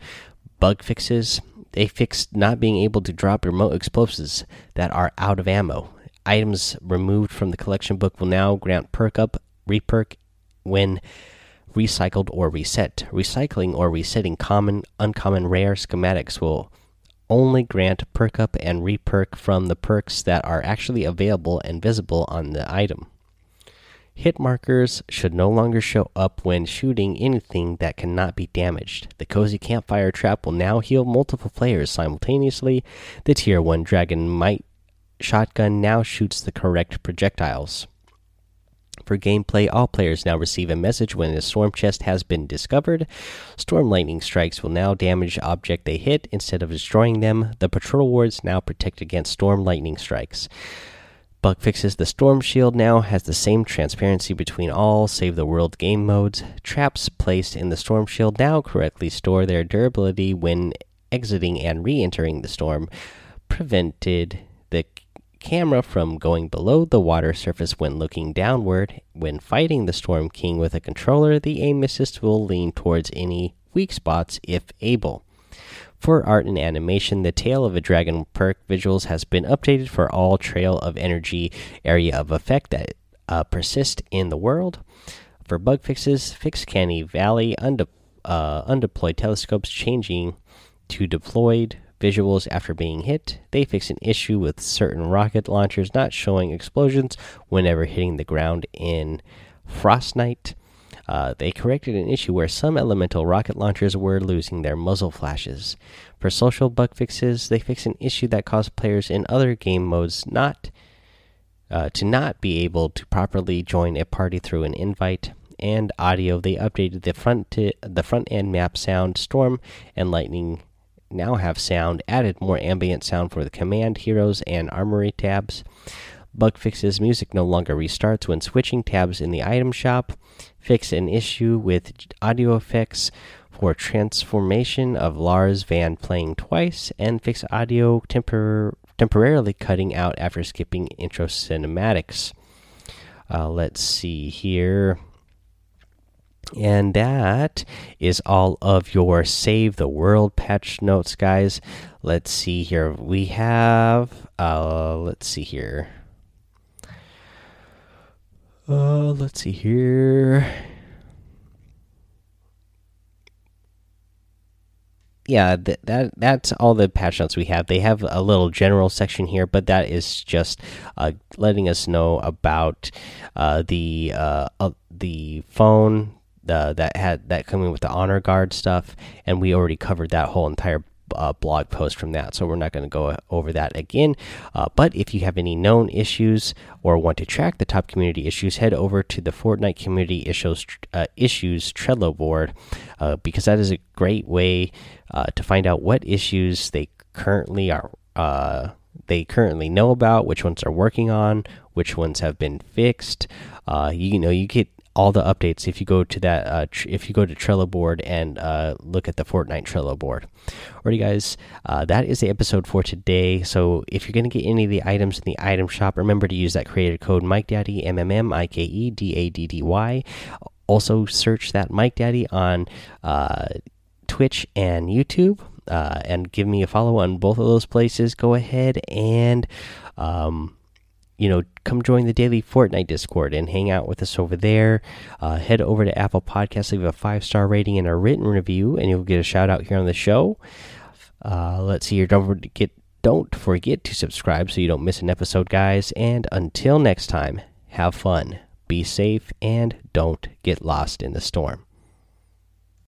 Bug 0.60 0.80
fixes 0.80 1.40
they 1.72 1.88
fixed 1.88 2.36
not 2.36 2.60
being 2.60 2.76
able 2.76 3.00
to 3.00 3.12
drop 3.12 3.44
remote 3.44 3.72
explosives 3.74 4.44
that 4.74 4.92
are 4.92 5.10
out 5.18 5.40
of 5.40 5.48
ammo. 5.48 5.90
Items 6.24 6.76
removed 6.80 7.32
from 7.32 7.50
the 7.50 7.56
collection 7.56 7.96
book 7.96 8.20
will 8.20 8.28
now 8.28 8.54
grant 8.54 8.92
perk 8.92 9.18
up, 9.18 9.42
reperk 9.68 10.14
when 10.62 11.00
recycled 11.74 12.28
or 12.32 12.48
reset. 12.48 13.06
Recycling 13.12 13.74
or 13.74 13.90
resetting 13.90 14.36
common, 14.36 14.82
uncommon, 14.98 15.46
rare 15.46 15.74
schematics 15.74 16.40
will 16.40 16.72
only 17.28 17.62
grant 17.62 18.10
perk 18.12 18.38
up 18.38 18.56
and 18.60 18.82
reperk 18.82 19.36
from 19.36 19.66
the 19.66 19.76
perks 19.76 20.22
that 20.22 20.44
are 20.44 20.64
actually 20.64 21.04
available 21.04 21.60
and 21.64 21.82
visible 21.82 22.24
on 22.28 22.50
the 22.50 22.72
item. 22.72 23.06
Hit 24.14 24.38
markers 24.38 25.02
should 25.10 25.34
no 25.34 25.50
longer 25.50 25.82
show 25.82 26.10
up 26.16 26.42
when 26.42 26.64
shooting 26.64 27.18
anything 27.18 27.76
that 27.76 27.98
cannot 27.98 28.34
be 28.34 28.46
damaged. 28.46 29.14
The 29.18 29.26
Cozy 29.26 29.58
Campfire 29.58 30.10
Trap 30.10 30.46
will 30.46 30.54
now 30.54 30.80
heal 30.80 31.04
multiple 31.04 31.50
players 31.50 31.90
simultaneously. 31.90 32.82
The 33.24 33.34
Tier 33.34 33.60
1 33.60 33.82
Dragon 33.82 34.30
Might 34.30 34.64
shotgun 35.20 35.82
now 35.82 36.02
shoots 36.02 36.40
the 36.40 36.52
correct 36.52 37.02
projectiles. 37.02 37.86
For 39.04 39.18
gameplay, 39.18 39.68
all 39.72 39.86
players 39.86 40.24
now 40.24 40.36
receive 40.36 40.70
a 40.70 40.76
message 40.76 41.14
when 41.14 41.30
a 41.30 41.40
storm 41.40 41.72
chest 41.72 42.02
has 42.02 42.22
been 42.22 42.46
discovered. 42.46 43.06
Storm 43.56 43.88
lightning 43.88 44.20
strikes 44.20 44.62
will 44.62 44.70
now 44.70 44.94
damage 44.94 45.38
object 45.42 45.84
they 45.84 45.96
hit 45.96 46.26
instead 46.32 46.62
of 46.62 46.70
destroying 46.70 47.20
them. 47.20 47.52
The 47.58 47.68
patrol 47.68 48.08
wards 48.08 48.42
now 48.42 48.60
protect 48.60 49.00
against 49.00 49.32
storm 49.32 49.64
lightning 49.64 49.96
strikes. 49.96 50.48
Bug 51.42 51.60
fixes 51.60 51.96
the 51.96 52.06
Storm 52.06 52.40
Shield 52.40 52.74
now 52.74 53.02
has 53.02 53.22
the 53.22 53.32
same 53.32 53.64
transparency 53.64 54.34
between 54.34 54.70
all 54.70 55.06
save 55.06 55.36
the 55.36 55.46
world 55.46 55.78
game 55.78 56.04
modes. 56.04 56.42
Traps 56.64 57.08
placed 57.08 57.54
in 57.54 57.68
the 57.68 57.76
Storm 57.76 58.06
Shield 58.06 58.38
now 58.38 58.60
correctly 58.60 59.08
store 59.08 59.46
their 59.46 59.62
durability 59.62 60.34
when 60.34 60.72
exiting 61.12 61.60
and 61.60 61.84
re 61.84 62.02
entering 62.02 62.42
the 62.42 62.48
storm, 62.48 62.88
prevented 63.48 64.40
camera 65.40 65.82
from 65.82 66.18
going 66.18 66.48
below 66.48 66.84
the 66.84 67.00
water 67.00 67.32
surface 67.32 67.78
when 67.78 67.98
looking 67.98 68.32
downward. 68.32 69.00
When 69.12 69.38
fighting 69.38 69.86
the 69.86 69.92
Storm 69.92 70.28
King 70.28 70.58
with 70.58 70.74
a 70.74 70.80
controller, 70.80 71.38
the 71.38 71.62
aim 71.62 71.82
assist 71.82 72.22
will 72.22 72.44
lean 72.44 72.72
towards 72.72 73.10
any 73.12 73.54
weak 73.72 73.92
spots 73.92 74.40
if 74.42 74.64
able. 74.80 75.24
For 75.98 76.24
art 76.24 76.46
and 76.46 76.58
animation, 76.58 77.22
the 77.22 77.32
Tail 77.32 77.64
of 77.64 77.74
a 77.74 77.80
Dragon 77.80 78.26
perk 78.32 78.58
visuals 78.68 79.06
has 79.06 79.24
been 79.24 79.44
updated 79.44 79.88
for 79.88 80.12
all 80.12 80.38
Trail 80.38 80.78
of 80.78 80.96
Energy 80.96 81.50
area 81.84 82.16
of 82.16 82.30
effect 82.30 82.70
that 82.70 82.94
uh, 83.28 83.44
persist 83.44 84.02
in 84.10 84.28
the 84.28 84.36
world. 84.36 84.80
For 85.44 85.58
bug 85.58 85.82
fixes, 85.82 86.32
fix 86.32 86.64
Canny 86.64 87.02
Valley 87.02 87.56
unde 87.58 87.86
uh, 88.24 88.62
undeployed 88.64 89.16
telescopes 89.16 89.70
changing 89.70 90.36
to 90.88 91.06
deployed 91.06 91.78
visuals 92.00 92.46
after 92.50 92.74
being 92.74 93.02
hit. 93.02 93.40
They 93.50 93.64
fix 93.64 93.90
an 93.90 93.98
issue 94.02 94.38
with 94.38 94.60
certain 94.60 95.06
rocket 95.06 95.48
launchers 95.48 95.94
not 95.94 96.12
showing 96.12 96.50
explosions 96.50 97.16
whenever 97.48 97.84
hitting 97.84 98.16
the 98.16 98.24
ground 98.24 98.66
in 98.72 99.22
Frostnight. 99.66 100.54
Uh, 101.08 101.34
they 101.38 101.52
corrected 101.52 101.94
an 101.94 102.08
issue 102.08 102.32
where 102.32 102.48
some 102.48 102.76
elemental 102.76 103.26
rocket 103.26 103.56
launchers 103.56 103.96
were 103.96 104.20
losing 104.20 104.62
their 104.62 104.76
muzzle 104.76 105.10
flashes. 105.10 105.76
For 106.18 106.30
social 106.30 106.68
bug 106.68 106.94
fixes, 106.94 107.48
they 107.48 107.60
fixed 107.60 107.86
an 107.86 107.96
issue 108.00 108.26
that 108.28 108.44
caused 108.44 108.76
players 108.76 109.10
in 109.10 109.24
other 109.28 109.54
game 109.54 109.84
modes 109.84 110.26
not 110.26 110.70
uh, 111.70 111.90
to 111.90 112.04
not 112.04 112.40
be 112.40 112.58
able 112.64 112.88
to 112.90 113.06
properly 113.06 113.62
join 113.62 113.96
a 113.96 114.04
party 114.04 114.38
through 114.38 114.64
an 114.64 114.74
invite. 114.74 115.32
And 115.58 115.90
audio, 115.98 116.40
they 116.40 116.56
updated 116.56 117.02
the 117.02 117.14
front 117.14 117.50
the 117.50 118.02
front 118.02 118.28
end 118.30 118.52
map 118.52 118.76
sound, 118.76 119.16
storm 119.16 119.58
and 119.94 120.10
lightning 120.10 120.62
now 121.10 121.36
have 121.36 121.58
sound, 121.58 122.02
added 122.08 122.40
more 122.40 122.58
ambient 122.58 123.04
sound 123.04 123.32
for 123.32 123.44
the 123.44 123.50
command, 123.50 123.98
heroes, 123.98 124.42
and 124.42 124.70
armory 124.70 125.12
tabs. 125.12 125.64
Bug 126.34 126.58
fixes 126.58 127.00
music 127.00 127.32
no 127.32 127.44
longer 127.44 127.74
restarts 127.74 128.28
when 128.28 128.40
switching 128.40 128.82
tabs 128.82 129.20
in 129.20 129.30
the 129.30 129.42
item 129.42 129.72
shop. 129.72 130.12
Fix 130.58 130.92
an 130.92 131.08
issue 131.08 131.56
with 131.56 131.92
audio 132.20 132.56
effects 132.56 133.10
for 133.50 133.72
transformation 133.72 134.96
of 134.96 135.16
Lars 135.16 135.62
Van 135.62 135.96
playing 135.96 136.34
twice. 136.34 136.92
And 136.98 137.22
fix 137.22 137.42
audio 137.50 138.02
tempor 138.08 138.74
temporarily 138.98 139.52
cutting 139.52 139.94
out 139.94 140.14
after 140.18 140.44
skipping 140.44 140.88
intro 140.98 141.26
cinematics. 141.26 142.32
Uh, 143.30 143.48
let's 143.48 143.80
see 143.80 144.28
here. 144.28 144.98
And 146.54 146.94
that 146.94 147.64
is 147.98 148.22
all 148.24 148.56
of 148.62 148.94
your 148.94 149.24
Save 149.24 149.76
the 149.76 149.88
World 149.88 150.36
patch 150.36 150.80
notes, 150.80 151.16
guys. 151.16 151.60
Let's 152.02 152.30
see 152.30 152.62
here. 152.62 152.92
We 152.92 153.26
have, 153.26 154.28
uh, 154.38 154.96
let's 154.98 155.26
see 155.26 155.42
here. 155.42 155.88
Uh, 158.68 159.10
let's 159.12 159.42
see 159.42 159.52
here. 159.52 160.46
yeah, 165.28 165.56
that, 165.56 165.84
that 165.84 166.12
that's 166.16 166.52
all 166.52 166.74
the 166.74 166.88
patch 166.88 167.20
notes 167.20 167.36
we 167.36 167.46
have. 167.46 167.66
They 167.66 167.80
have 167.80 168.04
a 168.08 168.22
little 168.22 168.50
general 168.50 168.88
section 168.88 169.26
here, 169.26 169.46
but 169.46 169.66
that 169.66 169.88
is 169.88 170.22
just 170.22 170.60
uh, 170.96 171.12
letting 171.36 171.68
us 171.68 171.88
know 171.88 172.18
about 172.20 172.90
uh, 173.34 173.62
the 173.66 174.12
uh, 174.14 174.70
the 174.90 175.42
phone 175.48 176.15
that 176.46 176.96
had 176.96 177.28
that 177.28 177.46
coming 177.46 177.70
with 177.70 177.80
the 177.80 177.90
honor 177.90 178.20
guard 178.20 178.52
stuff, 178.52 178.96
and 179.24 179.40
we 179.40 179.54
already 179.54 179.76
covered 179.76 180.10
that 180.10 180.28
whole 180.28 180.46
entire 180.46 180.84
uh, 181.14 181.32
blog 181.34 181.68
post 181.70 181.96
from 181.96 182.12
that, 182.12 182.34
so 182.34 182.46
we're 182.46 182.56
not 182.56 182.72
going 182.72 182.84
to 182.84 182.90
go 182.90 183.16
over 183.30 183.52
that 183.52 183.76
again. 183.76 184.14
Uh, 184.54 184.66
but 184.74 184.94
if 184.94 185.14
you 185.14 185.20
have 185.20 185.38
any 185.38 185.54
known 185.54 185.88
issues 185.90 186.54
or 186.82 186.98
want 186.98 187.18
to 187.18 187.26
track 187.26 187.58
the 187.58 187.64
top 187.64 187.86
community 187.86 188.26
issues, 188.26 188.56
head 188.56 188.74
over 188.74 189.02
to 189.02 189.20
the 189.20 189.30
Fortnite 189.30 189.76
Community 189.76 190.24
Issues 190.26 190.66
uh, 190.92 191.06
Issues 191.16 191.72
Trello 191.72 192.16
board 192.16 192.54
uh, 192.98 193.16
because 193.16 193.44
that 193.44 193.58
is 193.58 193.72
a 193.72 193.78
great 193.94 194.26
way 194.26 194.72
uh, 195.12 195.26
to 195.34 195.42
find 195.42 195.66
out 195.66 195.82
what 195.82 196.06
issues 196.06 196.70
they 196.70 196.88
currently 197.12 197.70
are 197.70 197.90
uh, 198.14 198.70
they 199.08 199.24
currently 199.24 199.68
know 199.68 199.90
about, 199.90 200.26
which 200.26 200.42
ones 200.42 200.62
are 200.64 200.72
working 200.72 201.10
on, 201.10 201.44
which 201.74 201.96
ones 201.96 202.20
have 202.20 202.38
been 202.38 202.58
fixed. 202.58 203.28
you 203.92 204.18
know, 204.18 204.30
you 204.30 204.46
get 204.46 204.68
all 204.96 205.12
the 205.12 205.22
updates 205.22 205.68
if 205.68 205.78
you 205.78 205.86
go 205.86 206.02
to 206.02 206.18
that 206.18 206.46
uh, 206.46 206.66
if 206.86 207.08
you 207.08 207.14
go 207.14 207.26
to 207.26 207.34
Trello 207.34 207.70
board 207.70 208.00
and 208.00 208.38
uh, 208.38 208.74
look 208.80 209.06
at 209.06 209.16
the 209.16 209.24
Fortnite 209.24 209.64
Trello 209.64 209.96
board. 209.96 210.26
Alrighty, 210.82 210.98
guys, 210.98 211.36
uh, 211.66 211.84
that 211.84 212.06
is 212.06 212.20
the 212.20 212.30
episode 212.30 212.66
for 212.66 212.82
today. 212.82 213.42
So 213.42 213.84
if 213.88 214.06
you're 214.06 214.14
gonna 214.14 214.30
get 214.30 214.44
any 214.44 214.64
of 214.64 214.70
the 214.70 214.82
items 214.84 215.18
in 215.18 215.24
the 215.26 215.36
item 215.38 215.68
shop, 215.68 215.98
remember 215.98 216.26
to 216.26 216.34
use 216.34 216.54
that 216.54 216.66
creator 216.66 216.96
code 216.96 217.22
Mike 217.22 217.48
Daddy 217.48 217.84
M 217.84 217.98
M 217.98 218.10
M 218.10 218.32
I 218.32 218.46
K 218.46 218.62
E 218.62 218.90
D 218.90 219.14
A 219.14 219.30
D 219.30 219.46
D 219.46 219.62
Y. 219.62 220.02
Also, 220.66 221.04
search 221.04 221.52
that 221.52 221.70
Mike 221.70 221.94
Daddy 221.94 222.26
on 222.30 222.66
uh, 223.04 223.46
Twitch 224.08 224.46
and 224.56 224.88
YouTube. 224.88 225.40
Uh, 225.68 226.00
and 226.04 226.30
give 226.30 226.46
me 226.46 226.62
a 226.62 226.66
follow 226.66 226.98
on 226.98 227.18
both 227.18 227.38
of 227.38 227.46
those 227.46 227.66
places. 227.66 228.14
Go 228.14 228.34
ahead 228.34 228.80
and 228.88 229.48
um, 229.96 230.56
you 231.18 231.28
know, 231.28 231.42
come 231.64 231.82
join 231.82 232.06
the 232.06 232.12
daily 232.12 232.42
Fortnite 232.42 232.86
Discord 232.86 233.34
and 233.34 233.50
hang 233.50 233.70
out 233.70 233.88
with 233.88 234.02
us 234.02 234.18
over 234.18 234.36
there. 234.36 234.82
Uh, 235.20 235.36
head 235.36 235.60
over 235.60 235.84
to 235.84 235.98
Apple 235.98 236.22
Podcasts, 236.22 236.72
leave 236.72 236.82
a 236.82 236.92
five 236.92 237.24
star 237.24 237.48
rating 237.48 237.78
and 237.78 237.88
a 237.88 237.94
written 237.94 238.26
review, 238.26 238.76
and 238.76 238.88
you'll 238.88 239.04
get 239.04 239.20
a 239.20 239.24
shout 239.24 239.50
out 239.50 239.64
here 239.64 239.78
on 239.78 239.86
the 239.86 239.94
show. 239.94 240.38
Uh, 241.24 241.62
let's 241.62 241.86
see 241.86 241.96
here. 241.96 242.06
Don't 242.06 242.26
forget, 242.26 242.70
don't 243.02 243.34
forget 243.34 243.84
to 243.84 243.94
subscribe 243.94 244.50
so 244.50 244.60
you 244.60 244.68
don't 244.68 244.84
miss 244.84 245.02
an 245.02 245.10
episode, 245.10 245.48
guys. 245.48 245.92
And 245.92 246.26
until 246.32 246.78
next 246.78 247.08
time, 247.08 247.40
have 247.68 247.94
fun, 247.94 248.38
be 248.68 248.82
safe, 248.84 249.32
and 249.40 249.76
don't 249.92 250.28
get 250.42 250.64
lost 250.64 251.02
in 251.02 251.12
the 251.12 251.20
storm. 251.20 251.65